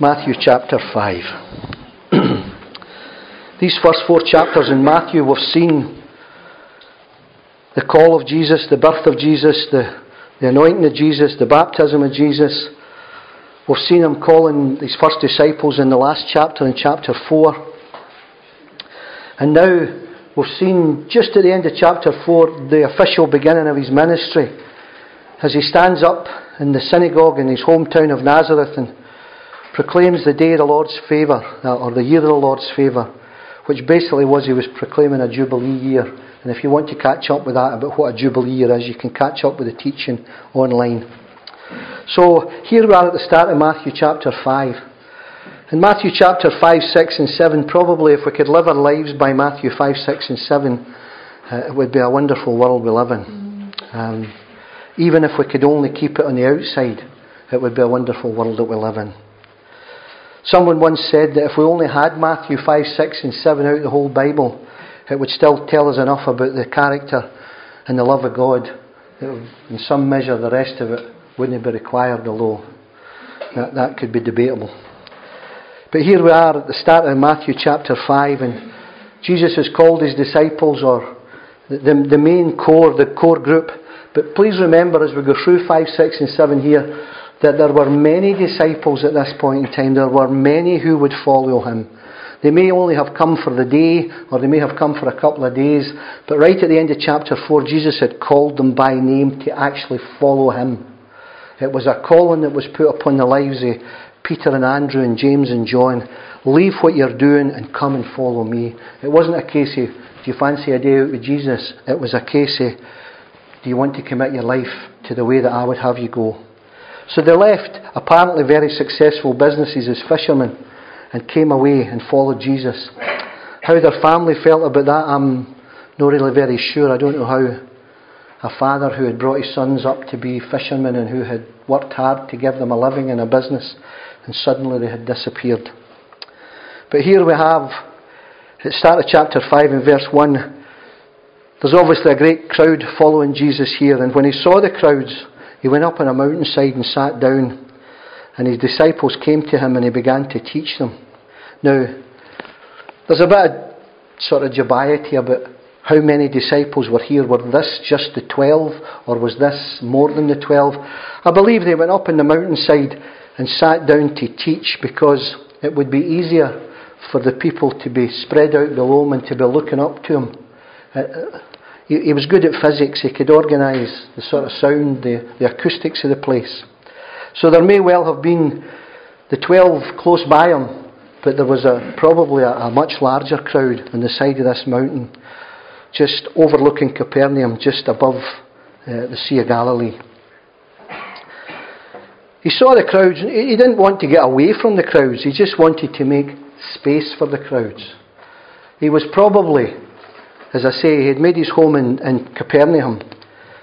[0.00, 1.22] Matthew chapter 5.
[3.60, 6.02] These first four chapters in Matthew, we've seen
[7.76, 10.02] the call of Jesus, the birth of Jesus, the,
[10.40, 12.70] the anointing of Jesus, the baptism of Jesus.
[13.68, 17.72] We've seen him calling these first disciples in the last chapter, in chapter 4.
[19.40, 23.76] And now we've seen just at the end of chapter 4 the official beginning of
[23.76, 24.58] his ministry
[25.42, 26.24] as he stands up
[26.60, 28.96] in the synagogue in his hometown of Nazareth and
[29.74, 33.12] proclaims the day of the Lord's favour, uh, or the year of the Lord's favour,
[33.66, 36.04] which basically was he was proclaiming a Jubilee year.
[36.42, 38.86] And if you want to catch up with that about what a Jubilee year is,
[38.86, 41.08] you can catch up with the teaching online.
[42.08, 44.74] So here we are at the start of Matthew chapter 5.
[45.72, 49.32] In Matthew chapter 5, 6, and 7, probably if we could live our lives by
[49.32, 50.94] Matthew 5, 6, and 7,
[51.50, 53.72] uh, it would be a wonderful world we live in.
[53.92, 54.34] Um,
[54.98, 57.08] even if we could only keep it on the outside,
[57.50, 59.14] it would be a wonderful world that we live in.
[60.44, 63.82] Someone once said that if we only had Matthew 5, 6, and 7 out of
[63.82, 64.66] the whole Bible,
[65.08, 67.30] it would still tell us enough about the character
[67.86, 68.66] and the love of God.
[69.20, 72.64] In some measure, the rest of it wouldn't be required, although
[73.54, 74.68] that, that could be debatable.
[75.92, 78.72] But here we are at the start of Matthew chapter 5, and
[79.22, 81.18] Jesus has called his disciples, or
[81.68, 83.68] the, the main core, the core group.
[84.14, 87.06] But please remember as we go through 5, 6, and 7 here,
[87.42, 89.94] that there were many disciples at this point in time.
[89.94, 91.88] There were many who would follow him.
[92.42, 95.20] They may only have come for the day, or they may have come for a
[95.20, 95.92] couple of days,
[96.28, 99.56] but right at the end of chapter 4, Jesus had called them by name to
[99.56, 100.84] actually follow him.
[101.60, 103.76] It was a calling that was put upon the lives of
[104.24, 106.08] Peter and Andrew and James and John.
[106.44, 108.74] Leave what you're doing and come and follow me.
[109.02, 111.74] It wasn't a case of, do you fancy a day out with Jesus?
[111.86, 112.72] It was a case of,
[113.62, 116.08] do you want to commit your life to the way that I would have you
[116.08, 116.44] go?
[117.14, 120.56] So they left apparently very successful businesses as fishermen
[121.12, 122.88] and came away and followed Jesus.
[123.62, 125.54] How their family felt about that, I'm
[125.98, 126.90] not really very sure.
[126.90, 127.68] I don't know how
[128.42, 131.92] a father who had brought his sons up to be fishermen and who had worked
[131.92, 133.76] hard to give them a living and a business,
[134.24, 135.68] and suddenly they had disappeared.
[136.90, 137.70] But here we have,
[138.58, 140.64] at the start of chapter 5 and verse 1,
[141.60, 145.24] there's obviously a great crowd following Jesus here, and when he saw the crowds,
[145.62, 147.70] he went up on a mountainside and sat down,
[148.36, 150.98] and his disciples came to him and he began to teach them.
[151.62, 151.86] Now,
[153.06, 153.74] there's a bit of
[154.18, 155.48] sort of dubiety about
[155.82, 157.26] how many disciples were here.
[157.26, 158.72] Were this just the twelve,
[159.06, 160.74] or was this more than the twelve?
[160.76, 163.00] I believe they went up on the mountainside
[163.38, 166.68] and sat down to teach because it would be easier
[167.10, 170.16] for the people to be spread out below him and to be looking up to
[170.16, 170.46] him.
[170.94, 171.38] Uh, uh,
[171.86, 173.02] He, he was good at physics.
[173.02, 176.64] He could organise the sort of sound, the, the acoustics of the place.
[177.34, 178.64] So there may well have been
[179.30, 180.92] the 12 close by him,
[181.24, 184.64] but there was a, probably a, a much larger crowd on the side of this
[184.66, 185.10] mountain,
[185.94, 189.98] just overlooking Capernaum, just above uh, the Sea of Galilee.
[192.42, 193.20] He saw the crowds.
[193.20, 195.22] He didn't want to get away from the crowds.
[195.22, 196.26] He just wanted to make
[196.74, 197.94] space for the crowds.
[198.80, 199.74] He was probably
[200.52, 203.00] as I say, he had made his home in, in Capernaum.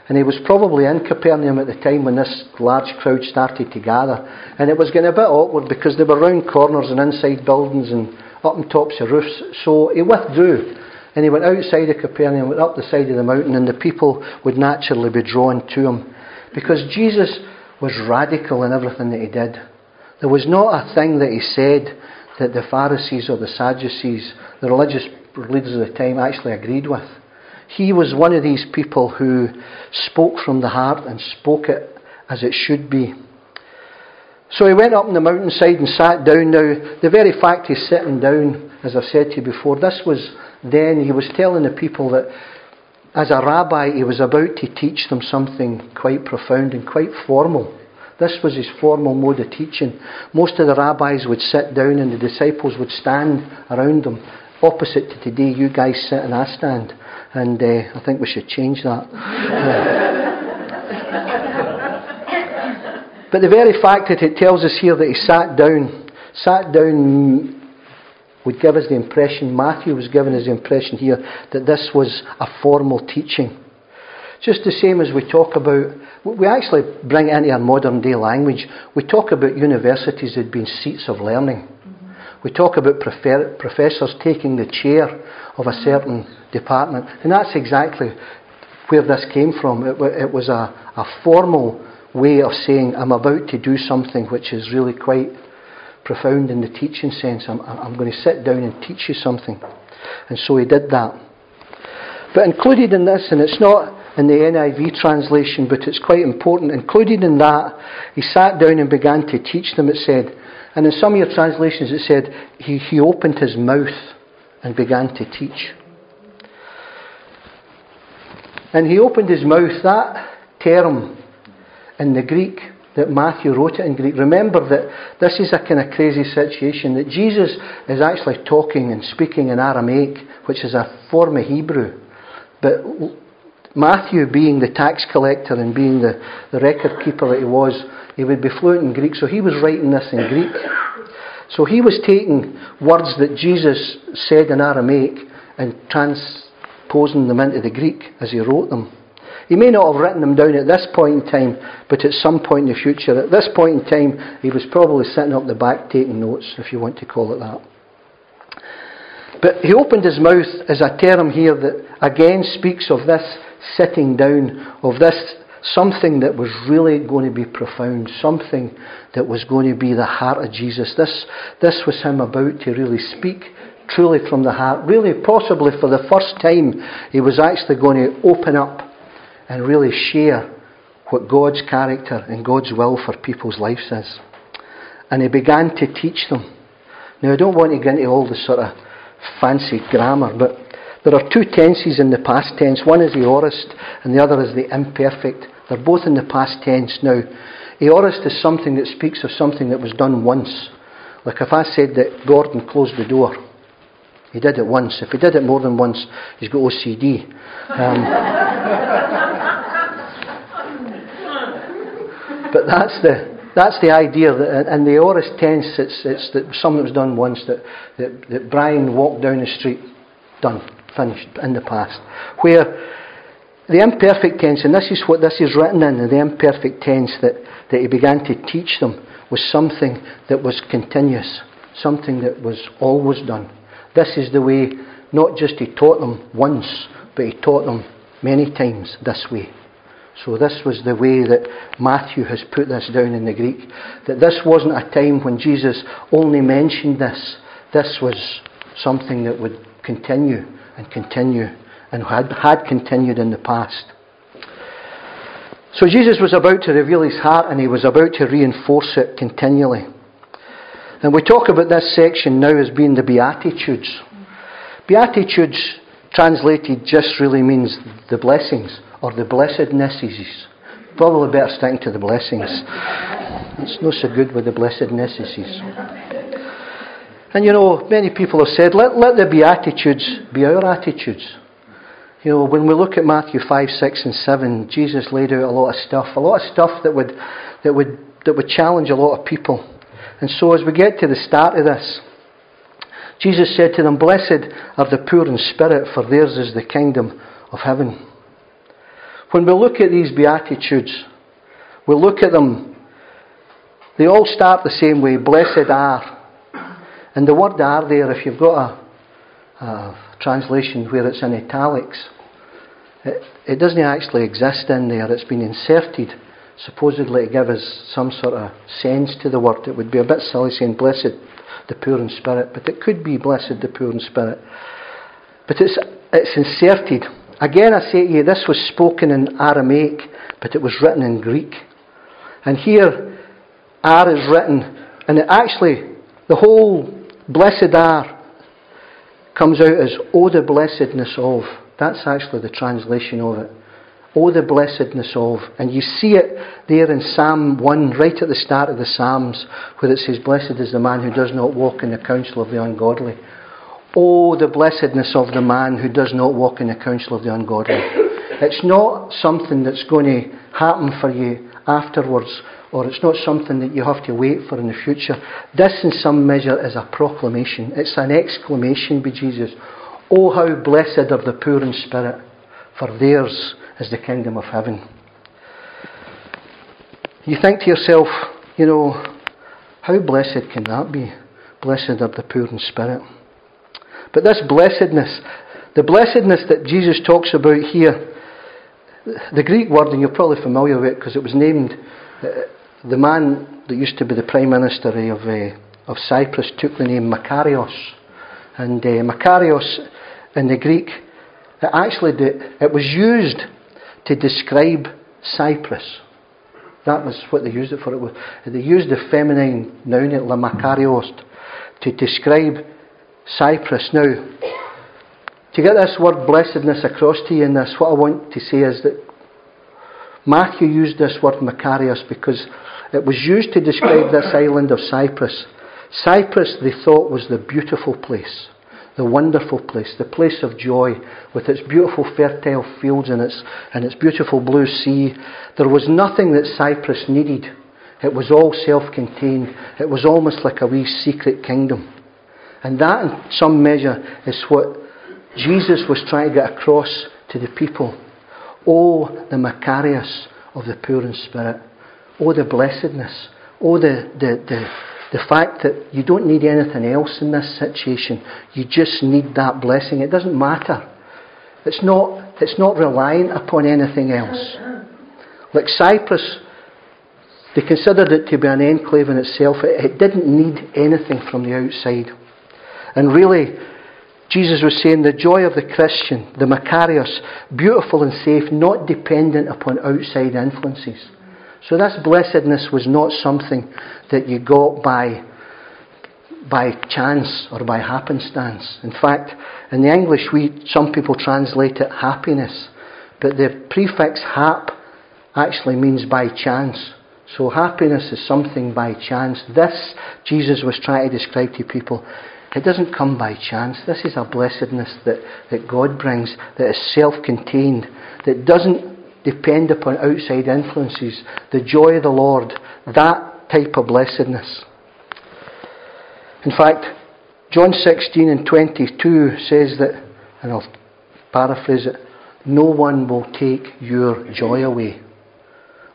[0.07, 3.79] And he was probably in Capernaum at the time when this large crowd started to
[3.79, 4.25] gather.
[4.57, 7.91] And it was getting a bit awkward because they were round corners and inside buildings
[7.91, 8.09] and
[8.43, 9.43] up on tops of roofs.
[9.63, 10.75] So he withdrew.
[11.15, 13.73] And he went outside of Capernaum, went up the side of the mountain, and the
[13.73, 16.15] people would naturally be drawn to him.
[16.55, 17.29] Because Jesus
[17.79, 19.61] was radical in everything that he did.
[20.21, 21.95] There was not a thing that he said
[22.39, 25.03] that the Pharisees or the Sadducees, the religious
[25.35, 27.07] leaders of the time actually agreed with.
[27.67, 29.49] He was one of these people who
[29.91, 31.95] spoke from the heart and spoke it
[32.29, 33.13] as it should be.
[34.51, 36.51] So he went up on the mountainside and sat down.
[36.51, 40.31] Now, the very fact he's sitting down, as I've said to you before, this was
[40.63, 42.27] then, he was telling the people that
[43.15, 47.78] as a rabbi, he was about to teach them something quite profound and quite formal.
[48.19, 49.97] This was his formal mode of teaching.
[50.33, 54.21] Most of the rabbis would sit down and the disciples would stand around them
[54.61, 56.93] opposite to today, you guys sit and I stand.
[57.33, 59.07] And uh, I think we should change that.
[63.31, 67.55] but the very fact that it tells us here that he sat down, sat down
[68.45, 71.17] would give us the impression, Matthew was giving us the impression here,
[71.51, 73.58] that this was a formal teaching.
[74.41, 75.91] Just the same as we talk about,
[76.23, 78.67] we actually bring it into our modern day language.
[78.95, 81.67] We talk about universities as being seats of learning.
[81.67, 82.11] Mm-hmm.
[82.43, 85.09] We talk about prefer- professors taking the chair
[85.57, 86.51] of a certain mm-hmm.
[86.51, 88.09] department, and that's exactly
[88.87, 89.85] where this came from.
[89.85, 94.53] It, it was a, a formal way of saying, I'm about to do something which
[94.53, 95.29] is really quite
[96.05, 97.43] profound in the teaching sense.
[97.47, 99.59] I'm, I'm going to sit down and teach you something.
[100.29, 101.13] And so he did that.
[102.33, 106.71] But included in this, and it's not in the NIV translation, but it's quite important,
[106.71, 107.77] included in that,
[108.15, 110.35] he sat down and began to teach them, it said.
[110.75, 113.87] And in some of your translations, it said he, he opened his mouth
[114.63, 115.73] and began to teach.
[118.73, 120.29] And he opened his mouth, that
[120.63, 121.17] term
[121.97, 122.59] in the Greek
[122.95, 124.15] that Matthew wrote it in Greek.
[124.15, 127.55] Remember that this is a kind of crazy situation that Jesus
[127.87, 131.99] is actually talking and speaking in Aramaic, which is a form of Hebrew.
[132.61, 132.83] But
[133.79, 136.19] Matthew, being the tax collector and being the,
[136.51, 137.73] the record keeper that he was,
[138.15, 140.51] he would be fluent in Greek, so he was writing this in Greek.
[141.49, 143.97] So he was taking words that Jesus
[144.27, 145.17] said in Aramaic
[145.57, 148.91] and transposing them into the Greek as he wrote them.
[149.47, 151.57] He may not have written them down at this point in time,
[151.89, 153.17] but at some point in the future.
[153.17, 156.71] At this point in time, he was probably sitting up the back taking notes, if
[156.71, 157.59] you want to call it that.
[159.41, 163.23] But he opened his mouth as a term here that again speaks of this
[163.75, 168.75] sitting down, of this something that was really going to be profound, something
[169.15, 170.93] that was going to be the heart of Jesus.
[170.97, 171.25] This,
[171.61, 173.43] this was him about to really speak
[173.89, 174.85] truly from the heart.
[174.87, 178.79] Really, possibly for the first time, he was actually going to open up
[179.49, 180.55] and really share
[181.09, 184.19] what God's character and God's will for people's lives is.
[185.09, 186.55] And he began to teach them.
[187.21, 188.77] Now, I don't want to get into all the sort of
[189.41, 190.68] fancy grammar, but
[191.03, 192.81] there are two tenses in the past tense.
[192.85, 193.73] One is the aorist,
[194.03, 195.45] and the other is the imperfect.
[195.69, 196.99] They're both in the past tense.
[197.01, 197.21] Now,
[197.79, 200.69] aorist is something that speaks of something that was done once.
[201.25, 203.35] Like if I said that Gordon closed the door,
[204.33, 205.01] he did it once.
[205.01, 206.05] If he did it more than once,
[206.39, 207.25] he's got OCD.
[207.69, 208.05] Um,
[212.51, 214.33] But that's the, that's the idea.
[214.33, 217.63] That, and the aorist tense, it's, it's that something that was done once, that,
[217.97, 219.79] that, that Brian walked down the street,
[220.41, 220.61] done,
[220.95, 221.99] finished, in the past.
[222.41, 222.97] Where
[223.69, 227.33] the imperfect tense, and this is what this is written in, the imperfect tense that,
[227.71, 231.41] that he began to teach them, was something that was continuous,
[231.75, 233.47] something that was always done.
[233.95, 234.71] This is the way,
[235.13, 237.85] not just he taught them once, but he taught them
[238.23, 239.49] many times this way.
[240.25, 241.47] So, this was the way that
[241.79, 243.69] Matthew has put this down in the Greek.
[244.07, 245.81] That this wasn't a time when Jesus
[246.11, 247.37] only mentioned this.
[247.71, 248.17] This was
[248.81, 250.45] something that would continue
[250.79, 251.45] and continue
[251.91, 253.83] and had, had continued in the past.
[255.73, 259.17] So, Jesus was about to reveal his heart and he was about to reinforce it
[259.17, 259.85] continually.
[261.03, 263.89] And we talk about this section now as being the Beatitudes.
[264.87, 265.79] Beatitudes,
[266.13, 267.77] translated, just really means
[268.09, 270.47] the blessings or the blessednesses.
[270.97, 272.49] Probably better sticking to the blessings.
[273.59, 276.38] It's not so good with the blessednesses.
[277.33, 281.37] And you know, many people have said, let, let the Beatitudes be our attitudes.
[282.23, 285.51] You know, when we look at Matthew 5, 6, and 7, Jesus laid out a
[285.51, 287.13] lot of stuff, a lot of stuff that would,
[287.63, 289.63] that would, that would challenge a lot of people.
[290.19, 292.01] And so as we get to the start of this,
[293.21, 297.21] Jesus said to them, Blessed are the poor in spirit, for theirs is the kingdom
[297.51, 298.07] of heaven.
[299.31, 301.05] When we look at these Beatitudes,
[301.87, 302.75] we look at them,
[303.97, 306.18] they all start the same way blessed are.
[307.19, 308.79] And the word are there, if you've got
[309.59, 312.07] a, a translation where it's in italics,
[313.03, 316.17] it, it doesn't actually exist in there, it's been inserted
[316.65, 319.67] supposedly to give us some sort of sense to the word.
[319.67, 321.19] It would be a bit silly saying blessed
[321.67, 324.39] the poor in spirit, but it could be blessed the poor in spirit.
[325.45, 325.77] But it's,
[326.13, 327.03] it's inserted
[327.41, 329.99] Again, I say to you, this was spoken in Aramaic,
[330.41, 331.53] but it was written in Greek.
[332.45, 333.19] And here,
[333.83, 335.97] R is written, and it actually,
[336.29, 336.98] the whole
[337.29, 338.17] blessed are
[339.37, 341.43] comes out as, Oh, the blessedness of.
[341.79, 343.51] That's actually the translation of it.
[344.15, 345.39] Oh, the blessedness of.
[345.57, 346.35] And you see it
[346.67, 349.45] there in Psalm 1, right at the start of the Psalms,
[349.79, 352.49] where it says, Blessed is the man who does not walk in the counsel of
[352.49, 353.15] the ungodly
[353.95, 357.33] Oh, the blessedness of the man who does not walk in the counsel of the
[357.33, 357.73] ungodly.
[358.41, 363.75] It's not something that's going to happen for you afterwards, or it's not something that
[363.75, 365.15] you have to wait for in the future.
[365.55, 367.71] This, in some measure, is a proclamation.
[367.75, 369.51] It's an exclamation by Jesus.
[370.09, 372.21] Oh, how blessed are the poor in spirit,
[372.77, 374.87] for theirs is the kingdom of heaven.
[377.25, 378.07] You think to yourself,
[378.57, 379.03] you know,
[379.81, 381.13] how blessed can that be?
[381.61, 383.01] Blessed are the poor in spirit.
[384.13, 385.21] But this blessedness,
[385.75, 388.08] the blessedness that Jesus talks about here,
[389.05, 391.71] the Greek word, and you're probably familiar with it because it was named
[392.21, 392.27] uh,
[392.87, 396.83] the man that used to be the Prime Minister of, uh, of Cyprus took the
[396.83, 397.73] name Makarios.
[398.57, 399.87] And uh, Makarios
[400.35, 400.89] in the Greek,
[401.61, 403.39] it actually it was used
[404.05, 404.87] to describe
[405.23, 405.99] Cyprus.
[406.85, 407.93] That was what they used it for.
[407.93, 408.15] It was,
[408.45, 411.09] they used the feminine noun, la Makarios,
[411.81, 412.65] to describe
[413.37, 413.89] Cyprus.
[413.93, 414.03] Now,
[415.53, 418.57] to get this word blessedness across to you in this, what I want to say
[418.59, 419.03] is that
[420.25, 422.45] Matthew used this word Makarios because
[422.93, 425.45] it was used to describe this island of Cyprus.
[426.03, 428.47] Cyprus, they thought, was the beautiful place,
[428.95, 430.93] the wonderful place, the place of joy,
[431.33, 433.41] with its beautiful fertile fields and its,
[433.73, 435.13] and its beautiful blue sea.
[435.57, 437.45] There was nothing that Cyprus needed.
[438.03, 439.49] It was all self contained.
[439.79, 441.93] It was almost like a wee secret kingdom.
[442.63, 444.78] And that, in some measure, is what
[445.37, 447.99] Jesus was trying to get across to the people.
[448.65, 451.61] Oh, the Makarios of the poor in spirit.
[452.19, 453.29] Oh, the blessedness.
[453.61, 458.23] Oh, the, the, the, the fact that you don't need anything else in this situation.
[458.53, 460.01] You just need that blessing.
[460.01, 460.89] It doesn't matter.
[461.65, 464.57] It's not, it's not reliant upon anything else.
[465.53, 466.39] Like Cyprus,
[467.55, 469.57] they considered it to be an enclave in itself.
[469.63, 472.11] It, it didn't need anything from the outside.
[472.95, 473.55] And really,
[474.29, 477.19] Jesus was saying the joy of the Christian, the Makarios,
[477.55, 481.09] beautiful and safe, not dependent upon outside influences.
[481.67, 483.71] So this blessedness was not something
[484.11, 485.23] that you got by,
[486.49, 488.79] by chance or by happenstance.
[488.83, 489.31] In fact,
[489.71, 492.69] in the English, we, some people translate it happiness,
[493.21, 494.69] but the prefix hap
[495.35, 496.93] actually means by chance.
[497.37, 499.43] So happiness is something by chance.
[499.53, 499.93] This,
[500.25, 502.05] Jesus was trying to describe to people,
[502.55, 503.77] it doesn't come by chance.
[503.85, 507.87] This is a blessedness that, that God brings that is self contained,
[508.25, 511.21] that doesn't depend upon outside influences.
[511.51, 512.53] The joy of the Lord,
[512.87, 514.63] that type of blessedness.
[516.45, 516.85] In fact,
[517.51, 520.03] John 16 and 22 says that,
[520.41, 520.73] and I'll
[521.33, 521.95] paraphrase it,
[522.45, 525.01] no one will take your joy away,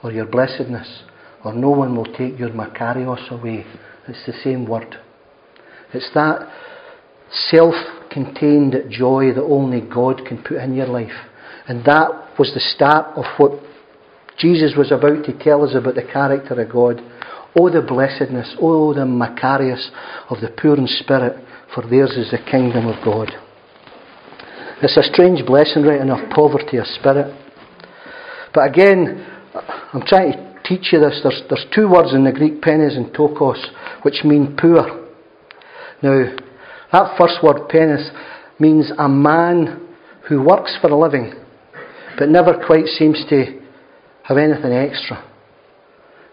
[0.03, 1.03] or your blessedness,
[1.45, 3.65] or no one will take your makarios away.
[4.07, 4.99] It's the same word.
[5.95, 6.49] It's that
[7.51, 7.75] self
[8.11, 11.13] contained joy that only God can put in your life.
[11.67, 13.61] And that was the start of what
[14.39, 17.01] Jesus was about to tell us about the character of God.
[17.59, 19.91] Oh, the blessedness, oh, the Makarios
[20.29, 21.37] of the poor in spirit,
[21.75, 23.31] for theirs is the kingdom of God.
[24.83, 27.33] It's a strange blessing, right enough, poverty of spirit.
[28.53, 29.25] But again,
[29.93, 31.21] I'm trying to teach you this.
[31.23, 33.65] There's, there's two words in the Greek, penes and ptochos,
[34.03, 35.04] which mean poor.
[36.05, 36.37] Now,
[36.93, 38.11] that first word, penes,
[38.61, 39.89] means a man
[40.29, 41.33] who works for a living
[42.19, 43.61] but never quite seems to
[44.23, 45.25] have anything extra.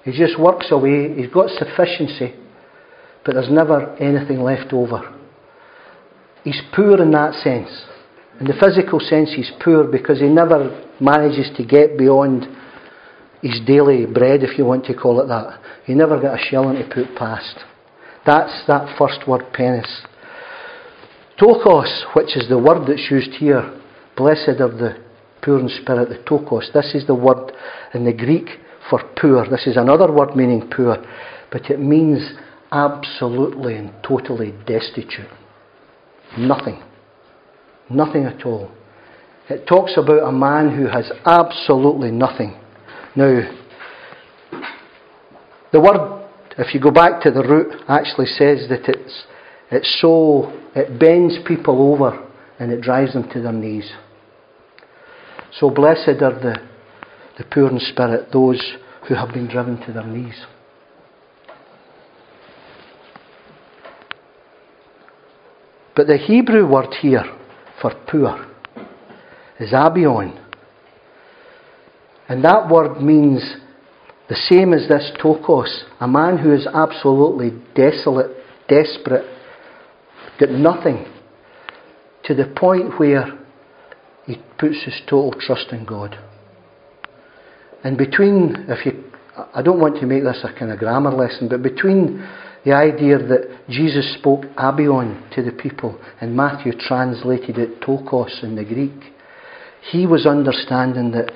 [0.03, 2.33] He just works away, he's got sufficiency,
[3.25, 5.17] but there's never anything left over.
[6.43, 7.69] He's poor in that sense.
[8.39, 12.45] In the physical sense, he's poor because he never manages to get beyond
[13.41, 15.59] his daily bread, if you want to call it that.
[15.85, 17.57] He never got a shilling to put past.
[18.25, 20.03] That's that first word, penes.
[21.39, 23.79] Ptochos, which is the word that's used here,
[24.15, 25.03] blessed are the
[25.43, 26.71] poor in spirit, the ptochos.
[26.71, 27.51] This is the word
[27.93, 28.47] in the Greek
[28.89, 29.49] for poor.
[29.49, 30.97] This is another word meaning poor,
[31.51, 32.33] but it means
[32.71, 35.29] absolutely and totally destitute.
[36.37, 36.81] Nothing.
[37.89, 38.71] Nothing at all.
[39.49, 42.55] It talks about a man who has absolutely nothing.
[43.15, 43.51] Now,
[45.73, 46.20] the word
[46.57, 49.23] if you go back to the root, actually says that it's,
[49.71, 52.27] it's so, it bends people over
[52.59, 53.91] and it drives them to their knees.
[55.59, 56.57] So blessed are the,
[57.37, 58.61] the poor in spirit, those
[59.07, 60.45] who have been driven to their knees.
[65.95, 67.25] But the Hebrew word here
[67.81, 68.47] for poor
[69.59, 70.39] is abion.
[72.29, 73.57] And that word means
[74.31, 78.31] the same as this Ptochos, a man who is absolutely desolate,
[78.69, 79.25] desperate,
[80.39, 81.05] got nothing,
[82.23, 83.37] to the point where
[84.25, 86.17] he puts his total trust in God.
[87.83, 89.03] And between, if you,
[89.53, 92.25] I don't want to make this a kind of grammar lesson, but between
[92.63, 98.55] the idea that Jesus spoke abion to the people and Matthew translated it ptochos in
[98.55, 99.11] the Greek,
[99.91, 101.33] he was understanding that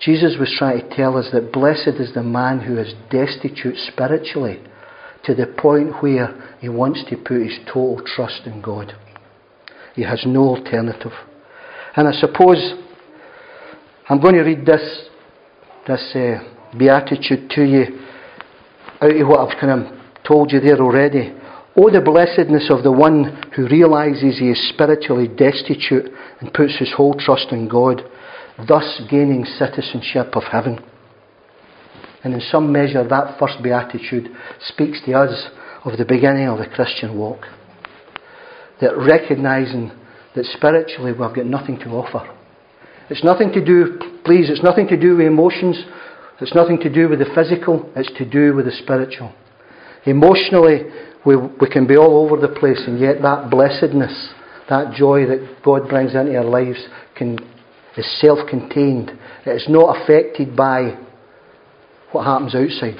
[0.00, 4.60] Jesus was trying to tell us that blessed is the man who is destitute spiritually
[5.24, 8.92] to the point where he wants to put his total trust in God.
[9.94, 11.12] He has no alternative.
[11.96, 12.74] And I suppose
[14.08, 15.08] I'm going to read this,
[15.86, 18.06] this uh, beatitude to you
[19.00, 21.34] out of what I've kind of told you there already.
[21.76, 26.92] Oh, the blessedness of the one who realizes he is spiritually destitute and puts his
[26.96, 28.02] whole trust in God,
[28.66, 30.78] thus gaining citizenship of heaven.
[32.24, 34.28] And in some measure, that first beatitude
[34.60, 35.48] speaks to us
[35.84, 37.46] of the beginning of the Christian walk.
[38.80, 39.92] That recognizing
[40.34, 42.28] that spiritually we've got nothing to offer.
[43.10, 45.76] It's nothing to do, please, it's nothing to do with emotions.
[46.40, 47.90] It's nothing to do with the physical.
[47.96, 49.32] It's to do with the spiritual.
[50.04, 50.82] Emotionally,
[51.26, 54.32] we, we can be all over the place, and yet that blessedness,
[54.68, 56.78] that joy that God brings into our lives,
[57.16, 57.38] can,
[57.98, 59.10] is self contained.
[59.44, 60.96] It is not affected by
[62.12, 62.96] what happens outside,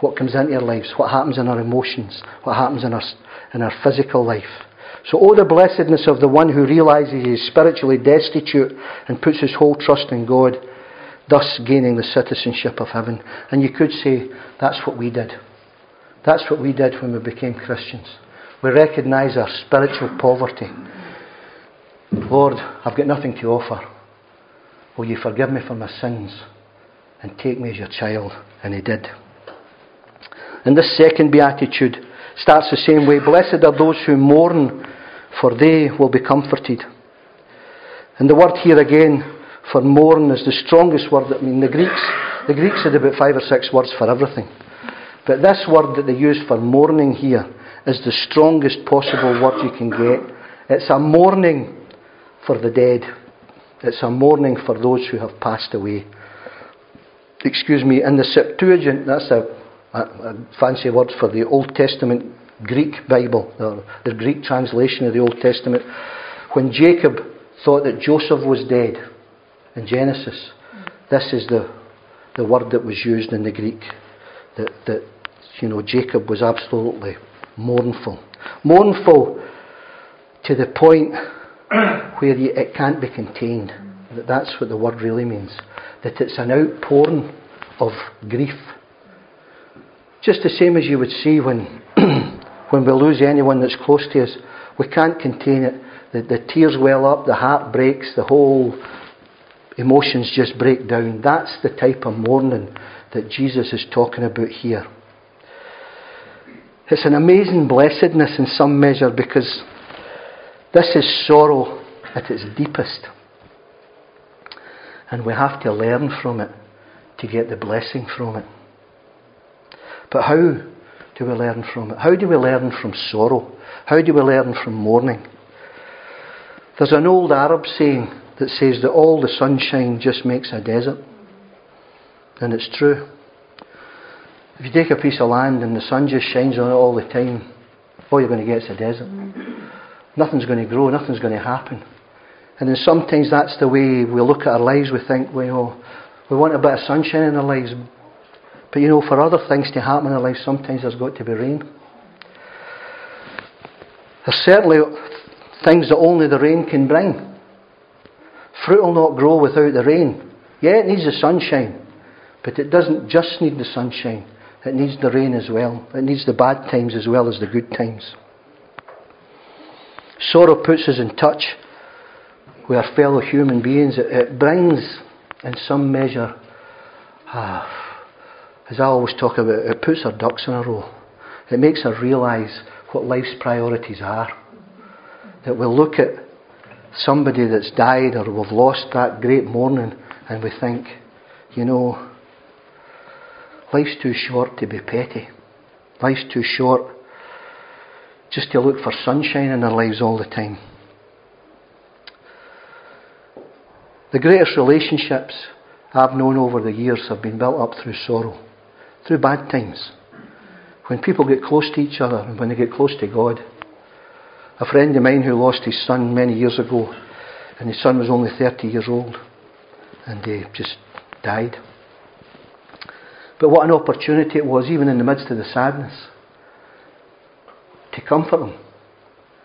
[0.00, 3.02] what comes into our lives, what happens in our emotions, what happens in our,
[3.54, 4.42] in our physical life.
[5.10, 8.72] So, oh, the blessedness of the one who realizes he is spiritually destitute
[9.08, 10.56] and puts his whole trust in God,
[11.28, 13.20] thus gaining the citizenship of heaven.
[13.50, 14.28] And you could say
[14.60, 15.32] that's what we did.
[16.24, 18.06] That's what we did when we became Christians.
[18.62, 20.68] We recognize our spiritual poverty.
[22.12, 23.91] Lord, I've got nothing to offer.
[24.96, 26.42] Will you forgive me for my sins
[27.22, 28.32] and take me as your child?
[28.62, 29.06] And he did.
[30.64, 31.96] And this second beatitude
[32.36, 34.86] starts the same way Blessed are those who mourn,
[35.40, 36.82] for they will be comforted.
[38.18, 39.38] And the word here again
[39.70, 41.32] for mourn is the strongest word.
[41.32, 42.02] I mean, the Greeks,
[42.46, 44.48] the Greeks had about five or six words for everything.
[45.26, 47.46] But this word that they use for mourning here
[47.86, 50.36] is the strongest possible word you can get.
[50.68, 51.86] It's a mourning
[52.46, 53.02] for the dead.
[53.82, 56.06] It's a mourning for those who have passed away.
[57.44, 59.46] Excuse me, in the Septuagint, that's a,
[59.92, 65.14] a, a fancy word for the Old Testament Greek Bible, or the Greek translation of
[65.14, 65.82] the Old Testament.
[66.52, 67.16] When Jacob
[67.64, 68.94] thought that Joseph was dead
[69.74, 70.50] in Genesis,
[71.10, 71.68] this is the,
[72.36, 73.80] the word that was used in the Greek.
[74.56, 75.02] That, that
[75.60, 77.16] you know, Jacob was absolutely
[77.56, 78.22] mournful.
[78.64, 79.44] Mournful
[80.44, 81.14] to the point
[82.18, 83.72] where you, it can't be contained.
[84.16, 85.56] That that's what the word really means.
[86.04, 87.32] That it's an outpouring
[87.80, 87.92] of
[88.28, 88.54] grief.
[90.22, 91.82] Just the same as you would see when,
[92.70, 94.36] when we lose anyone that's close to us.
[94.78, 95.74] We can't contain it.
[96.12, 98.78] The, the tears well up, the heart breaks, the whole
[99.78, 101.22] emotions just break down.
[101.22, 102.74] That's the type of mourning
[103.14, 104.86] that Jesus is talking about here.
[106.90, 109.62] It's an amazing blessedness in some measure because
[110.74, 113.06] this is sorrow at its deepest.
[115.10, 116.50] And we have to learn from it
[117.18, 118.46] to get the blessing from it.
[120.10, 121.98] But how do we learn from it?
[121.98, 123.52] How do we learn from sorrow?
[123.86, 125.26] How do we learn from mourning?
[126.78, 128.08] There's an old Arab saying
[128.38, 130.98] that says that all the sunshine just makes a desert.
[132.40, 133.08] And it's true.
[134.58, 136.94] If you take a piece of land and the sun just shines on it all
[136.94, 137.52] the time,
[138.10, 139.08] all you're going to get is a desert.
[140.16, 141.82] Nothing's going to grow, nothing's going to happen.
[142.60, 144.90] And then sometimes that's the way we look at our lives.
[144.92, 145.82] We think, well,
[146.30, 147.72] we want a bit of sunshine in our lives.
[148.72, 151.24] But you know, for other things to happen in our lives, sometimes there's got to
[151.24, 151.62] be rain.
[154.24, 154.78] There's certainly
[155.64, 157.34] things that only the rain can bring.
[158.64, 160.30] Fruit will not grow without the rain.
[160.60, 161.84] Yeah, it needs the sunshine,
[162.44, 164.24] but it doesn't just need the sunshine.
[164.64, 165.86] It needs the rain as well.
[165.92, 168.14] It needs the bad times as well as the good times.
[170.30, 171.42] Sorrow puts us in touch
[172.68, 173.98] with our fellow human beings.
[173.98, 174.98] It, it brings,
[175.42, 176.34] in some measure,
[177.26, 177.82] ah,
[178.70, 180.90] as I always talk about, it puts our ducks in a row.
[181.50, 182.60] It makes us realise
[182.92, 184.28] what life's priorities are.
[185.44, 186.08] That we'll look at
[186.96, 189.92] somebody that's died or we've lost that great mourning
[190.28, 190.86] and we think,
[191.54, 192.10] you know,
[193.72, 195.28] life's too short to be petty.
[196.00, 196.82] Life's too short
[198.32, 200.58] just to look for sunshine in their lives all the time.
[204.12, 205.34] The greatest relationships
[205.94, 208.38] I've known over the years have been built up through sorrow,
[209.06, 209.90] through bad times.
[210.86, 213.38] When people get close to each other and when they get close to God.
[214.60, 216.94] A friend of mine who lost his son many years ago,
[217.58, 219.16] and his son was only 30 years old,
[220.06, 220.76] and he just
[221.22, 221.56] died.
[223.40, 226.08] But what an opportunity it was, even in the midst of the sadness
[227.92, 228.58] to comfort them.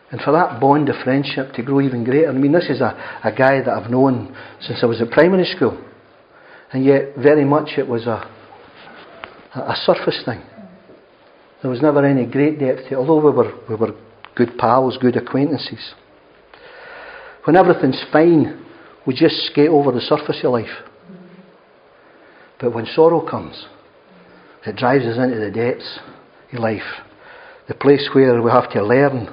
[0.09, 2.29] And for that bond of friendship to grow even greater.
[2.29, 5.45] I mean, this is a, a guy that I've known since I was at primary
[5.45, 5.83] school.
[6.71, 8.29] And yet, very much it was a,
[9.55, 10.41] a surface thing.
[11.61, 13.95] There was never any great depth to it, although we were, we were
[14.35, 15.93] good pals, good acquaintances.
[17.43, 18.65] When everything's fine,
[19.05, 20.83] we just skate over the surface of life.
[22.59, 23.65] But when sorrow comes,
[24.65, 25.99] it drives us into the depths
[26.53, 27.06] of life
[27.67, 29.27] the place where we have to learn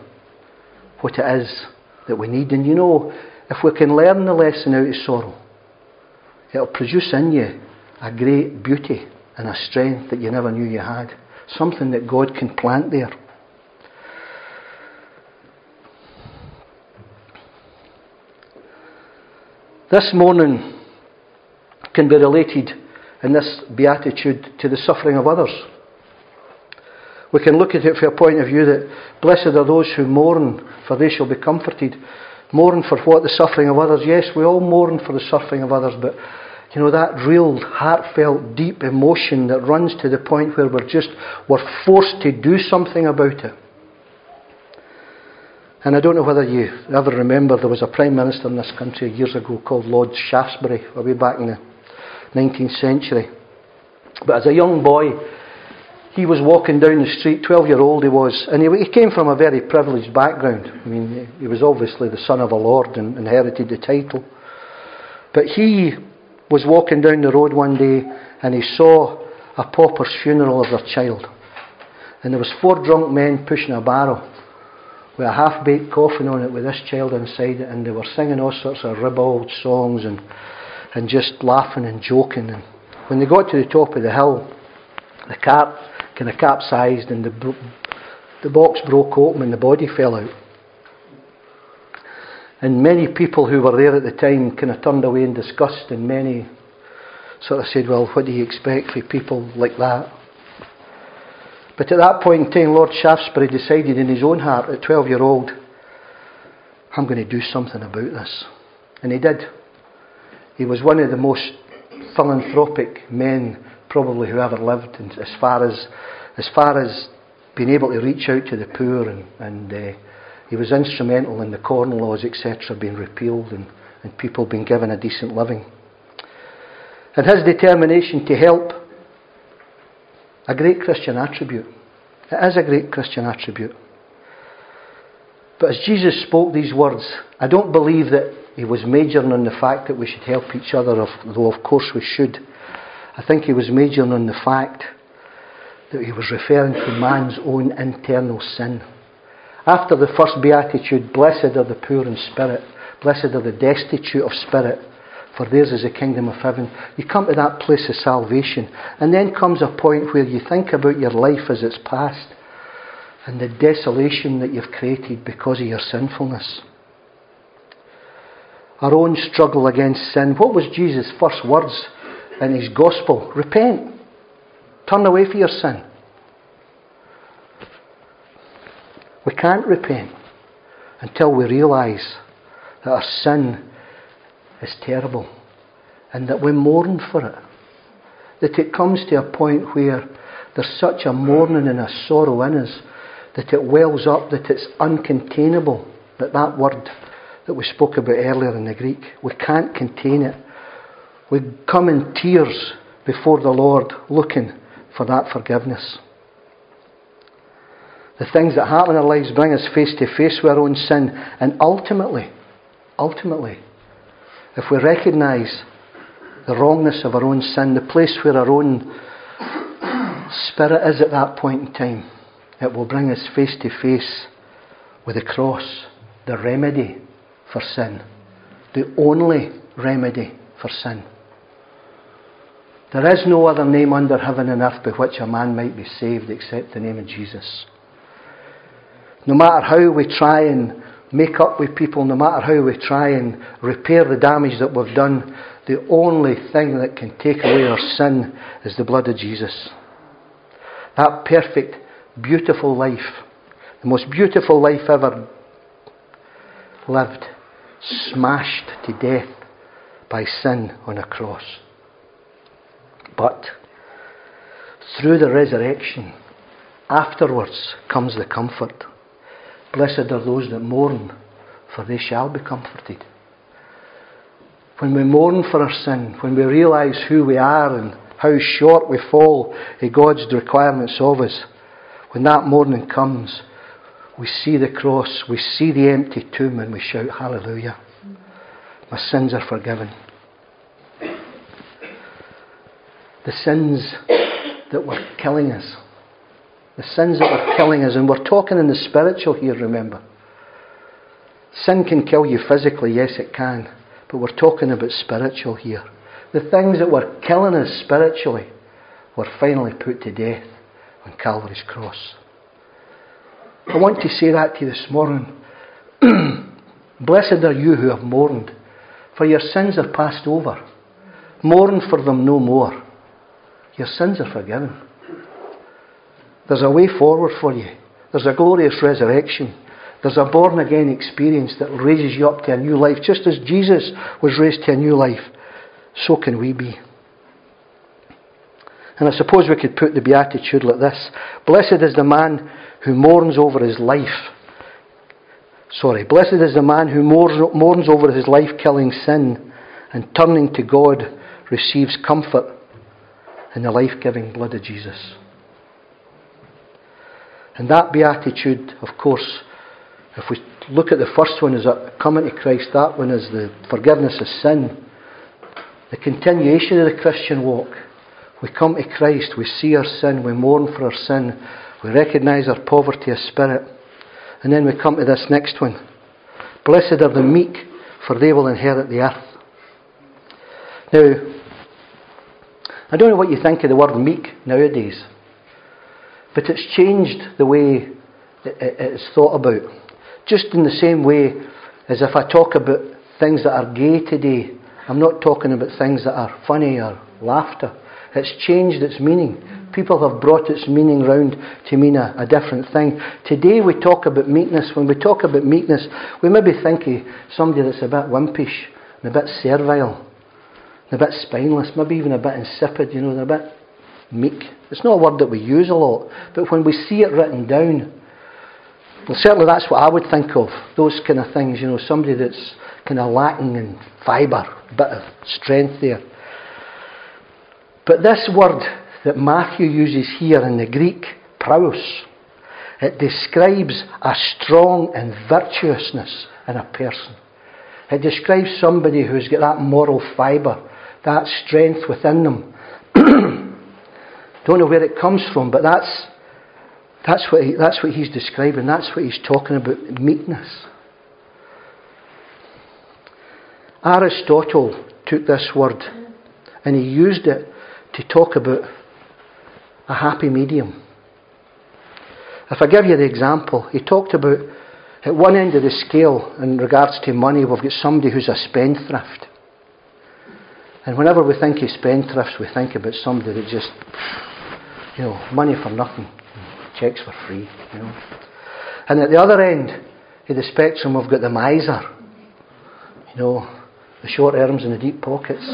[1.01, 1.66] what it is
[2.09, 2.51] that we need.
[2.53, 3.12] And you know,
[3.51, 5.38] if we can learn the lesson out of sorrow,
[6.53, 7.61] it'll produce in you
[8.01, 11.09] a great beauty and a strength that you never knew you had.
[11.49, 13.11] Something that God can plant there.
[19.90, 20.81] This mourning
[21.94, 22.70] can be related
[23.23, 25.51] in this beatitude to the suffering of others.
[27.35, 28.88] We can look at it from a point of view that
[29.20, 31.97] blessed are those who mourn, for they shall be comforted.
[32.53, 33.25] Mourn for what?
[33.25, 34.03] The suffering of others.
[34.07, 36.14] Yes, we all mourn for the suffering of others, but
[36.75, 41.09] you know, that real, heartfelt, deep emotion that runs to the point where we're just,
[41.49, 43.55] we're forced to do something about it.
[45.85, 48.73] And I don't know whether you ever remember there was a Prime Minister in this
[48.79, 51.59] country years ago called Lord Shaftesbury, way back in the
[52.35, 53.29] 19th century.
[54.25, 55.11] But as a young boy,
[56.14, 59.11] he was walking down the street, 12 year old he was, and he, he, came
[59.11, 60.70] from a very privileged background.
[60.70, 64.24] I mean, he was obviously the son of a lord and inherited the title.
[65.33, 65.94] But he
[66.50, 68.09] was walking down the road one day
[68.42, 71.27] and he saw a pauper's funeral of their child.
[72.22, 74.31] And there was four drunk men pushing a barrow
[75.18, 78.38] with a half-baked coffin on it with this child inside it and they were singing
[78.38, 80.20] all sorts of ribald songs and,
[80.94, 82.50] and just laughing and joking.
[82.50, 82.62] And
[83.09, 84.48] when they got to the top of the hill,
[85.29, 85.74] the cap
[86.16, 87.55] kind of capsized and the,
[88.42, 90.31] the box broke open and the body fell out.
[92.61, 95.90] And many people who were there at the time kind of turned away in disgust,
[95.90, 96.48] and many
[97.42, 100.11] sort of said, Well, what do you expect from people like that?
[101.77, 105.09] But at that point in time, Lord Shaftesbury decided in his own heart, at 12
[105.09, 105.50] year old,
[106.96, 108.44] I'm going to do something about this.
[109.03, 109.42] And he did.
[110.57, 111.42] He was one of the most
[112.14, 113.62] philanthropic men
[113.94, 115.87] probably who ever lived, and as far as
[116.37, 117.07] as far as
[117.57, 119.96] being able to reach out to the poor, and, and uh,
[120.50, 123.68] he was instrumental in the corn laws, etc., being repealed and,
[124.02, 125.64] and people being given a decent living.
[127.14, 128.72] And his determination to help,
[130.48, 131.66] a great Christian attribute.
[132.33, 133.76] It is a great Christian attribute.
[135.61, 139.57] But as Jesus spoke these words, I don't believe that he was majoring on the
[139.61, 142.44] fact that we should help each other, though of course we should.
[143.16, 144.85] I think he was majoring on the fact
[145.92, 148.83] that he was referring to man's own internal sin.
[149.66, 152.62] After the first beatitude, blessed are the poor in spirit,
[153.03, 154.81] blessed are the destitute of spirit,
[155.37, 156.70] for theirs is the kingdom of heaven.
[156.96, 158.68] You come to that place of salvation,
[159.00, 162.35] and then comes a point where you think about your life as it's past
[163.27, 166.61] and the desolation that you've created because of your sinfulness.
[168.81, 170.35] Our own struggle against sin.
[170.37, 171.87] What was Jesus' first words
[172.40, 173.33] in his gospel?
[173.35, 173.94] Repent.
[174.88, 175.85] Turn away from your sin.
[179.27, 180.12] We can't repent
[181.01, 182.14] until we realise
[182.85, 183.70] that our sin
[184.61, 185.27] is terrible
[186.12, 187.35] and that we mourn for it.
[188.40, 190.07] That it comes to a point where
[190.55, 192.81] there's such a mourning and a sorrow in us
[193.37, 195.90] that it wells up, that it's uncontainable.
[196.18, 196.88] That that word
[197.47, 200.37] that we spoke about earlier in the Greek, we can't contain it.
[201.30, 202.72] We come in tears
[203.06, 204.52] before the Lord looking
[204.96, 205.98] for that forgiveness.
[208.18, 210.76] The things that happen in our lives bring us face to face with our own
[210.76, 211.10] sin.
[211.40, 212.30] And ultimately,
[212.98, 213.58] ultimately,
[214.56, 215.62] if we recognise
[216.46, 218.80] the wrongness of our own sin, the place where our own
[220.48, 222.10] spirit is at that point in time,
[222.60, 224.26] it will bring us face to face
[225.06, 225.84] with the cross,
[226.26, 226.98] the remedy
[227.52, 228.00] for sin,
[228.74, 231.02] the only remedy for sin.
[232.94, 235.85] There is no other name under heaven and earth by which a man might be
[235.98, 237.66] saved except the name of Jesus.
[239.26, 240.80] No matter how we try and
[241.11, 244.94] make up with people, no matter how we try and repair the damage that we've
[244.94, 248.33] done, the only thing that can take away our sin
[248.64, 249.70] is the blood of Jesus.
[250.96, 251.74] That perfect,
[252.22, 253.24] beautiful life,
[253.83, 255.26] the most beautiful life ever
[256.87, 257.24] lived,
[258.12, 259.35] smashed to death
[260.09, 261.42] by sin on a cross.
[263.17, 263.47] But
[265.01, 266.14] through the resurrection,
[266.88, 268.85] afterwards comes the comfort.
[269.73, 271.17] Blessed are those that mourn,
[271.75, 273.05] for they shall be comforted.
[274.79, 278.88] When we mourn for our sin, when we realise who we are and how short
[278.88, 281.45] we fall in God's requirements of us,
[282.12, 283.43] when that morning comes,
[284.19, 287.77] we see the cross, we see the empty tomb, and we shout, Hallelujah.
[288.90, 289.90] My sins are forgiven.
[293.24, 293.94] The sins
[294.70, 295.76] that were killing us,
[296.76, 297.94] The sins that were killing us.
[297.94, 300.02] And we're talking in the spiritual here, remember.
[301.64, 303.68] Sin can kill you physically, yes, it can.
[304.10, 305.84] But we're talking about spiritual here.
[306.32, 308.48] The things that were killing us spiritually
[309.16, 310.44] were finally put to death
[311.06, 312.14] on Calvary's cross.
[313.72, 315.32] I want to say that to you this morning.
[317.00, 318.50] Blessed are you who have mourned,
[319.16, 320.60] for your sins are passed over.
[321.42, 322.84] Mourn for them no more.
[323.76, 324.80] Your sins are forgiven.
[326.48, 327.66] There's a way forward for you.
[328.12, 329.60] There's a glorious resurrection.
[330.02, 332.98] There's a born again experience that raises you up to a new life.
[333.02, 333.90] Just as Jesus
[334.22, 335.22] was raised to a new life,
[336.06, 336.78] so can we be.
[338.98, 341.10] And I suppose we could put the Beatitude like this
[341.46, 342.50] Blessed is the man
[342.84, 344.30] who mourns over his life.
[345.80, 349.52] Sorry, blessed is the man who mourns over his life killing sin
[349.92, 351.02] and turning to God
[351.50, 352.44] receives comfort
[353.55, 355.14] in the life giving blood of Jesus.
[357.57, 359.40] And that beatitude, of course,
[360.17, 361.67] if we look at the first one as
[362.01, 364.85] coming to Christ, that one is the forgiveness of sin.
[365.90, 367.69] The continuation of the Christian walk.
[368.43, 371.40] We come to Christ, we see our sin, we mourn for our sin,
[371.83, 373.62] we recognise our poverty of spirit,
[374.43, 375.87] and then we come to this next one.
[376.64, 377.57] Blessed are the meek,
[378.07, 379.25] for they will inherit the earth.
[380.93, 381.34] Now,
[382.90, 385.03] I don't know what you think of the word meek nowadays,
[386.35, 387.88] but it's changed the way
[388.44, 389.62] it's thought about.
[390.27, 391.33] Just in the same way
[391.88, 392.81] as if I talk about
[393.18, 394.51] things that are gay today,
[394.88, 397.75] I'm not talking about things that are funny or laughter.
[398.14, 399.42] It's changed its meaning.
[399.75, 401.37] People have brought its meaning round
[401.68, 403.01] to mean a, a, different thing.
[403.27, 404.70] Today we talk about meekness.
[404.75, 405.87] When we talk about meekness,
[406.23, 408.66] we maybe think of somebody that's a bit wimpish
[409.03, 410.04] and a bit servile,
[410.90, 413.53] and a bit spineless, maybe even a bit insipid, you know, they're a bit
[414.12, 414.44] meek.
[414.70, 417.47] It's not a word that we use a lot, but when we see it written
[417.47, 417.92] down,
[419.09, 420.49] well, certainly that's what I would think of.
[420.77, 422.55] Those kind of things, you know, somebody that's
[422.87, 426.01] kind of lacking in fibre, a bit of strength there.
[427.87, 428.62] But this word
[429.05, 431.05] that Matthew uses here in the Greek,
[431.38, 432.03] praus,
[432.81, 437.14] it describes a strong and virtuousness in a person.
[437.90, 440.62] It describes somebody who's got that moral fibre,
[441.05, 442.55] that strength within them.
[444.47, 446.07] Don't know where it comes from, but that's,
[447.07, 448.67] that's, what he, that's what he's describing.
[448.67, 450.49] That's what he's talking about meekness.
[453.85, 455.83] Aristotle took this word
[456.64, 457.49] and he used it
[457.95, 458.62] to talk about
[459.88, 460.83] a happy medium.
[462.51, 464.38] If I give you the example, he talked about
[465.05, 468.37] at one end of the scale in regards to money, we've got somebody who's a
[468.49, 469.27] spendthrift.
[470.87, 473.70] And whenever we think of spendthrifts, we think about somebody that just,
[474.99, 476.07] you know, money for nothing,
[476.79, 477.92] checks for free, you know.
[478.88, 479.70] And at the other end
[480.29, 481.81] of the spectrum, we've got the miser,
[483.14, 483.49] you know,
[484.03, 485.44] the short arms and the deep pockets.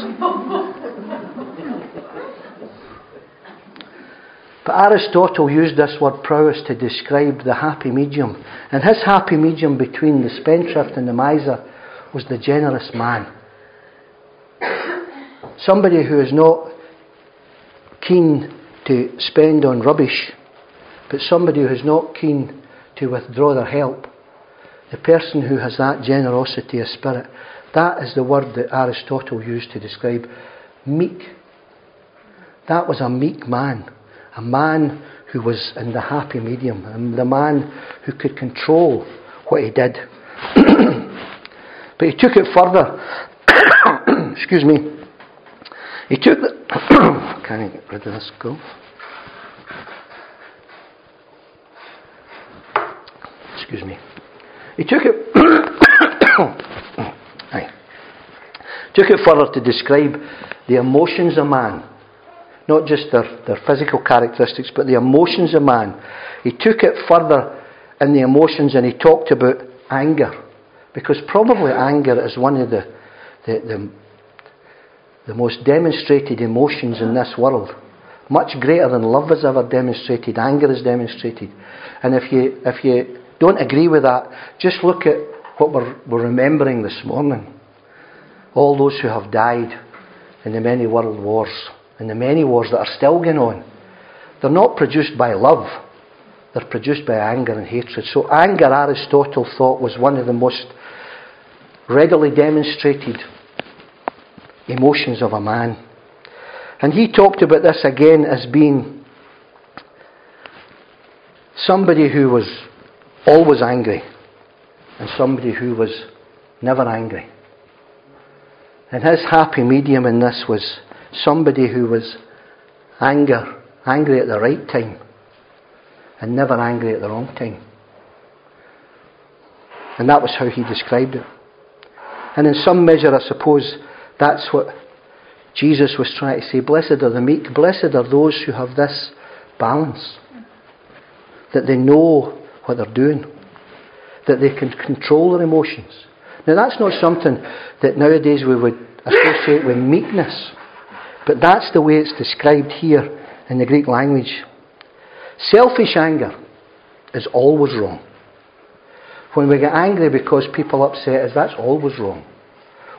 [4.65, 8.43] But Aristotle used this word praus to describe the happy medium.
[8.71, 11.65] And his happy medium between the spendthrift and the miser
[12.13, 13.33] was the generous man.
[15.65, 16.71] Somebody who is not
[18.07, 18.51] keen
[18.87, 20.31] to spend on rubbish,
[21.09, 22.63] but somebody who is not keen
[22.97, 24.07] to withdraw their help.
[24.91, 27.27] The person who has that generosity of spirit.
[27.73, 30.25] That is the word that Aristotle used to describe
[30.85, 31.21] meek.
[32.67, 33.89] That was a meek man
[34.35, 37.71] a man who was in the happy medium, and the man
[38.05, 39.05] who could control
[39.49, 39.97] what he did.
[40.55, 42.99] but he took it further.
[44.35, 45.00] Excuse me.
[46.11, 46.49] He took the.
[47.47, 48.57] Can I get rid of this go?
[53.55, 53.97] Excuse me.
[54.75, 55.33] He took it.
[58.93, 60.17] took it further to describe
[60.67, 61.87] the emotions of man
[62.67, 65.99] not just their, their physical characteristics, but the emotions of man.
[66.43, 67.61] He took it further
[67.99, 69.57] in the emotions and he talked about
[69.89, 70.31] anger.
[70.93, 72.83] Because probably anger is one of the,
[73.45, 73.91] the, the,
[75.27, 77.69] the most demonstrated emotions in this world.
[78.29, 81.51] Much greater than love is ever demonstrated, anger is demonstrated.
[82.01, 84.29] And if you, if you don't agree with that,
[84.59, 85.17] just look at
[85.57, 87.53] what we're, we're remembering this morning.
[88.53, 89.79] All those who have died
[90.45, 93.63] in the many world wars and the many wars that are still going on,
[94.41, 95.67] they're not produced by love,
[96.53, 98.05] they're produced by anger and hatred.
[98.11, 100.65] So, anger, Aristotle thought, was one of the most
[101.87, 103.17] readily demonstrated
[104.67, 105.77] emotions of a man.
[106.81, 109.05] And he talked about this again as being
[111.55, 112.49] somebody who was
[113.25, 114.01] always angry
[114.99, 115.89] and somebody who was
[116.61, 117.27] never angry.
[118.91, 120.79] And his happy medium in this was
[121.13, 122.17] somebody who was
[122.99, 124.99] anger, angry at the right time
[126.19, 127.61] and never angry at the wrong time.
[129.97, 131.25] And that was how he described it.
[132.37, 133.75] And in some measure, I suppose
[134.21, 134.67] that's what
[135.55, 136.59] Jesus was trying to say.
[136.59, 139.11] Blessed are the meek, blessed are those who have this
[139.59, 140.17] balance.
[141.55, 143.25] That they know what they're doing,
[144.27, 145.91] that they can control their emotions.
[146.45, 147.43] Now, that's not something
[147.81, 150.51] that nowadays we would associate with meekness,
[151.25, 153.17] but that's the way it's described here
[153.49, 154.31] in the Greek language.
[155.49, 156.31] Selfish anger
[157.15, 158.05] is always wrong.
[159.33, 162.25] When we get angry because people upset us, that's always wrong.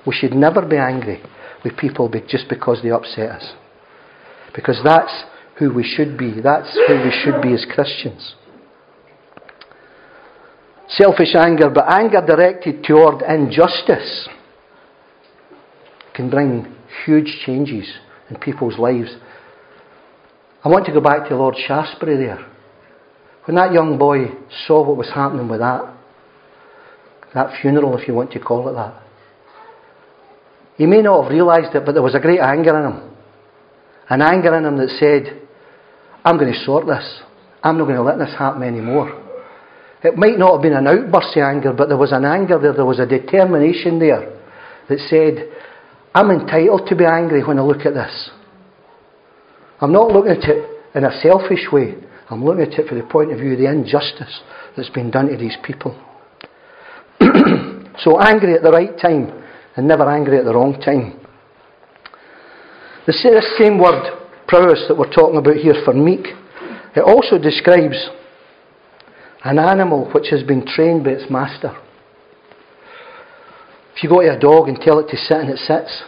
[0.06, 1.22] We should never be angry
[1.64, 3.52] with people just because they upset us.
[4.54, 5.24] Because that's
[5.58, 6.40] who we should be.
[6.40, 8.34] That's who we should be as Christians.
[10.88, 14.28] Selfish anger, but anger directed toward injustice
[16.14, 16.74] can bring
[17.06, 17.90] huge changes
[18.28, 19.16] in people's lives.
[20.64, 22.46] I want to go back to Lord Shaftesbury there.
[23.46, 24.26] When that young boy
[24.66, 25.82] saw what was happening with that,
[27.34, 29.01] that funeral, if you want to call it that,
[30.76, 33.10] he may not have realised it, but there was a great anger in him.
[34.08, 35.42] An anger in him that said,
[36.24, 37.20] I'm going to sort this.
[37.62, 39.18] I'm not going to let this happen anymore.
[40.02, 42.72] It might not have been an outburst of anger, but there was an anger there,
[42.72, 44.40] there was a determination there
[44.88, 45.48] that said,
[46.14, 48.30] I'm entitled to be angry when I look at this.
[49.80, 51.94] I'm not looking at it in a selfish way.
[52.30, 54.40] I'm looking at it from the point of view of the injustice
[54.76, 55.92] that's been done to these people.
[57.98, 59.41] so angry at the right time
[59.76, 61.18] and never angry at the wrong time.
[63.06, 63.12] The
[63.58, 64.12] same word,
[64.46, 66.28] praus, that we're talking about here for meek,
[66.94, 68.10] it also describes
[69.44, 71.76] an animal which has been trained by its master.
[73.96, 76.02] If you go to a dog and tell it to sit and it sits,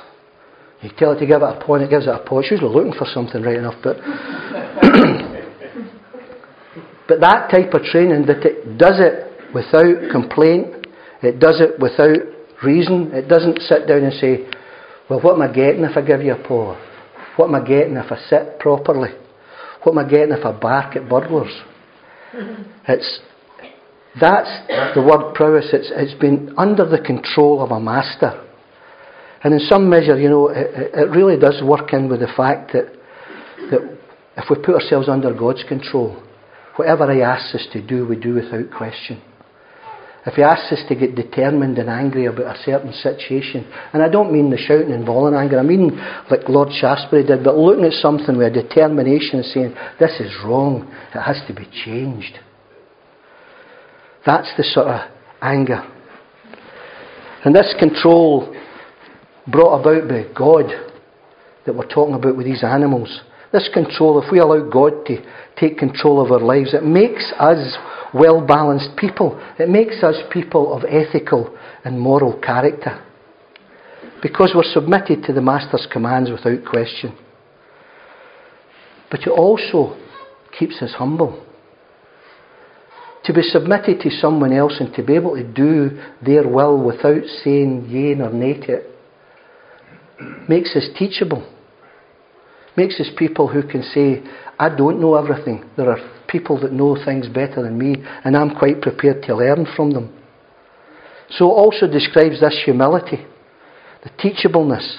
[0.83, 2.41] you tell it to give it a paw and it gives it a paw.
[2.41, 3.97] It's usually looking for something right enough, but
[7.09, 10.87] but that type of training that it does it without complaint,
[11.23, 13.11] it does it without reason.
[13.13, 14.47] It doesn't sit down and say,
[15.09, 16.77] "Well, what am I getting if I give you a paw?
[17.37, 19.11] What am I getting if I sit properly?
[19.83, 21.53] What am I getting if I bark at burglars?"
[22.87, 23.21] It's
[24.21, 25.65] that's the word praus.
[25.73, 28.41] It's, it's been under the control of a master.
[29.43, 32.73] And in some measure, you know, it, it really does work in with the fact
[32.73, 32.87] that,
[33.71, 33.99] that
[34.37, 36.23] if we put ourselves under God's control,
[36.77, 39.21] whatever He asks us to do, we do without question.
[40.27, 44.09] If He asks us to get determined and angry about a certain situation, and I
[44.09, 45.97] don't mean the shouting and bawling anger, I mean
[46.31, 50.91] like Lord Shaftesbury did, but looking at something with determination and saying, this is wrong,
[51.15, 52.39] it has to be changed.
[54.25, 55.11] That's the sort of
[55.43, 55.83] anger.
[57.45, 58.57] And this control
[59.47, 60.73] brought about by God
[61.67, 63.21] that we're talking about with these animals.
[63.55, 65.19] This control, if we allow God to
[65.57, 67.77] take control of our lives, it makes us
[68.13, 69.41] well balanced people.
[69.61, 73.01] It makes us people of ethical and moral character.
[74.21, 77.17] Because we're submitted to the Master's commands without question.
[79.09, 79.97] But it also
[80.59, 81.47] keeps us humble
[83.23, 87.23] to be submitted to someone else and to be able to do their will without
[87.45, 88.91] saying yea or nay to it
[90.49, 91.54] makes us teachable.
[92.77, 94.23] Makes us people who can say,
[94.59, 95.65] I don't know everything.
[95.77, 99.67] There are people that know things better than me, and I'm quite prepared to learn
[99.77, 100.13] from them.
[101.31, 103.25] So also describes this humility,
[104.03, 104.99] the teachableness,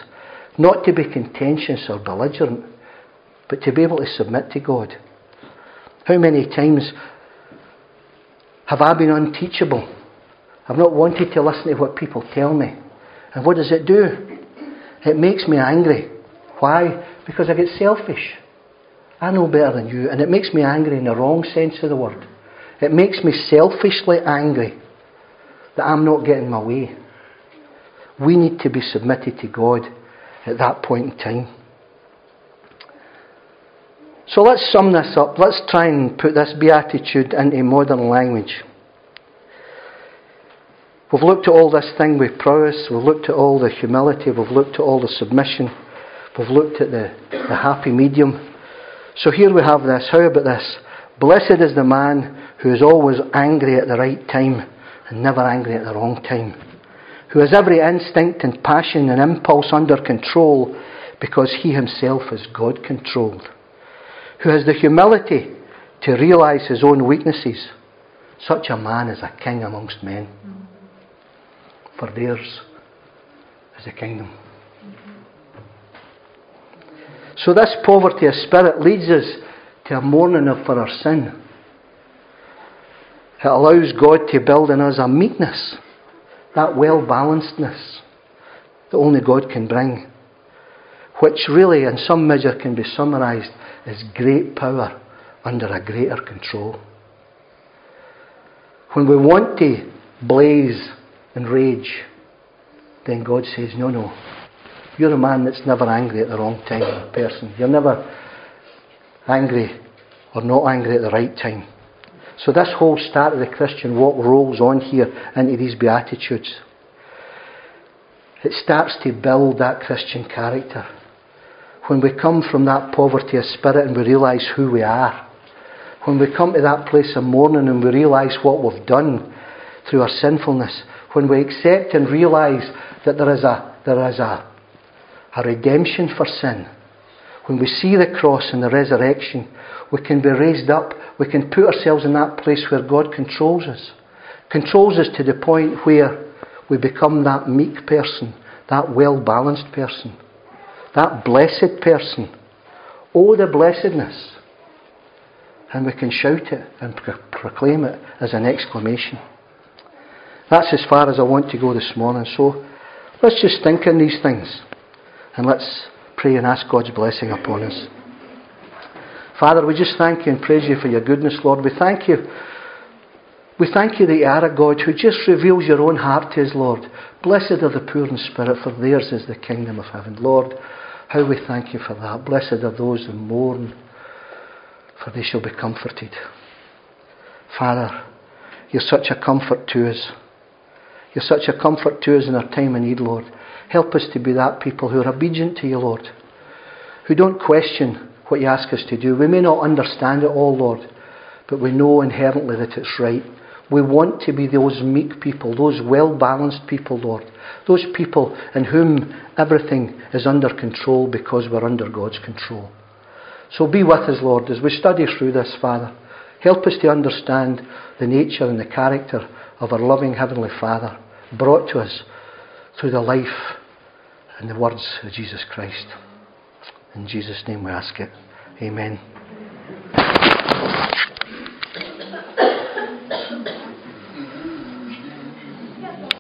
[0.57, 2.65] not to be contentious or belligerent,
[3.49, 4.93] but to be able to submit to God.
[6.05, 6.91] How many times
[8.65, 9.93] have I been unteachable?
[10.67, 12.75] I've not wanted to listen to what people tell me.
[13.33, 14.39] And what does it do?
[15.05, 16.09] It makes me angry.
[16.59, 17.14] Why?
[17.25, 18.33] Because I get selfish.
[19.19, 21.89] I know better than you, and it makes me angry in the wrong sense of
[21.89, 22.27] the word.
[22.81, 24.79] It makes me selfishly angry
[25.77, 26.95] that I'm not getting my way.
[28.19, 29.81] We need to be submitted to God
[30.45, 31.55] at that point in time.
[34.27, 35.37] So let's sum this up.
[35.37, 38.63] Let's try and put this beatitude into modern language.
[41.13, 44.51] We've looked at all this thing with praus, we've looked at all the humility, we've
[44.51, 45.69] looked at all the submission,
[46.37, 48.53] we've looked at the, the happy medium.
[49.17, 50.07] So here we have this.
[50.11, 50.77] How about this?
[51.19, 54.69] Blessed is the man who is always angry at the right time
[55.09, 56.55] and never angry at the wrong time.
[57.31, 60.75] Who has every instinct and passion and impulse under control
[61.21, 63.47] because he himself is God controlled
[64.45, 65.55] who has the humility
[66.03, 67.69] to realize his own weaknesses.
[68.45, 70.27] Such a man is a king amongst men.
[71.97, 72.59] For theirs
[73.79, 74.44] is the kingdom.
[77.37, 79.25] So, this poverty of spirit leads us
[79.87, 81.41] to a mourning for our sin.
[83.43, 85.75] It allows God to build in us a meekness,
[86.55, 87.99] that well balancedness
[88.91, 90.09] that only God can bring,
[91.21, 93.51] which really, in some measure, can be summarized
[93.85, 95.01] as great power
[95.43, 96.79] under a greater control.
[98.93, 100.89] When we want to blaze
[101.35, 102.03] and rage,
[103.05, 104.13] then God says, No, no.
[104.97, 107.53] You're a man that's never angry at the wrong time, a person.
[107.57, 108.03] You're never
[109.27, 109.79] angry
[110.33, 111.67] or not angry at the right time.
[112.37, 116.53] So, this whole start of the Christian walk rolls on here into these Beatitudes.
[118.43, 120.85] It starts to build that Christian character.
[121.87, 125.29] When we come from that poverty of spirit and we realise who we are,
[126.05, 129.33] when we come to that place of mourning and we realise what we've done
[129.89, 130.83] through our sinfulness,
[131.13, 132.65] when we accept and realise
[133.05, 134.51] that there is a, there is a,
[135.35, 136.67] a redemption for sin,
[137.47, 139.47] when we see the cross and the resurrection,
[139.91, 140.93] we can be raised up.
[141.19, 143.91] We can put ourselves in that place where God controls us.
[144.51, 146.25] Controls us to the point where
[146.69, 148.33] we become that meek person,
[148.69, 150.17] that well balanced person,
[150.95, 152.33] that blessed person.
[153.13, 154.31] Oh, the blessedness.
[155.73, 159.19] And we can shout it and pro- proclaim it as an exclamation.
[160.49, 162.25] That's as far as I want to go this morning.
[162.37, 162.65] So
[163.21, 164.61] let's just think on these things
[165.35, 167.87] and let's pray and ask God's blessing upon us.
[169.39, 171.63] Father, we just thank you and praise you for your goodness, Lord.
[171.63, 172.25] We thank you.
[173.59, 176.43] We thank you that you are a God who just reveals your own heart to
[176.43, 176.89] us, Lord.
[177.23, 180.17] Blessed are the poor in spirit, for theirs is the kingdom of heaven.
[180.19, 180.53] Lord,
[181.09, 182.25] how we thank you for that.
[182.25, 183.73] Blessed are those who mourn,
[185.03, 186.11] for they shall be comforted.
[187.57, 188.03] Father,
[188.71, 190.11] you're such a comfort to us.
[191.13, 193.25] You're such a comfort to us in our time of need, Lord.
[193.69, 196.07] Help us to be that people who are obedient to you, Lord,
[197.07, 199.15] who don't question what you ask us to do.
[199.15, 200.79] We may not understand it all, Lord,
[201.49, 203.23] but we know inherently that it's right.
[203.71, 207.23] We want to be those meek people, those well balanced people, Lord.
[207.67, 212.71] Those people in whom everything is under control because we're under God's control.
[213.51, 215.95] So be with us, Lord, as we study through this, Father.
[216.41, 217.61] Help us to understand
[217.99, 219.27] the nature and the character
[219.59, 220.99] of our loving Heavenly Father,
[221.37, 222.03] brought to us
[222.79, 223.57] through the life
[224.39, 225.87] and the words of Jesus Christ.
[226.93, 228.09] In Jesus' name we ask it.
[228.61, 228.99] Amen.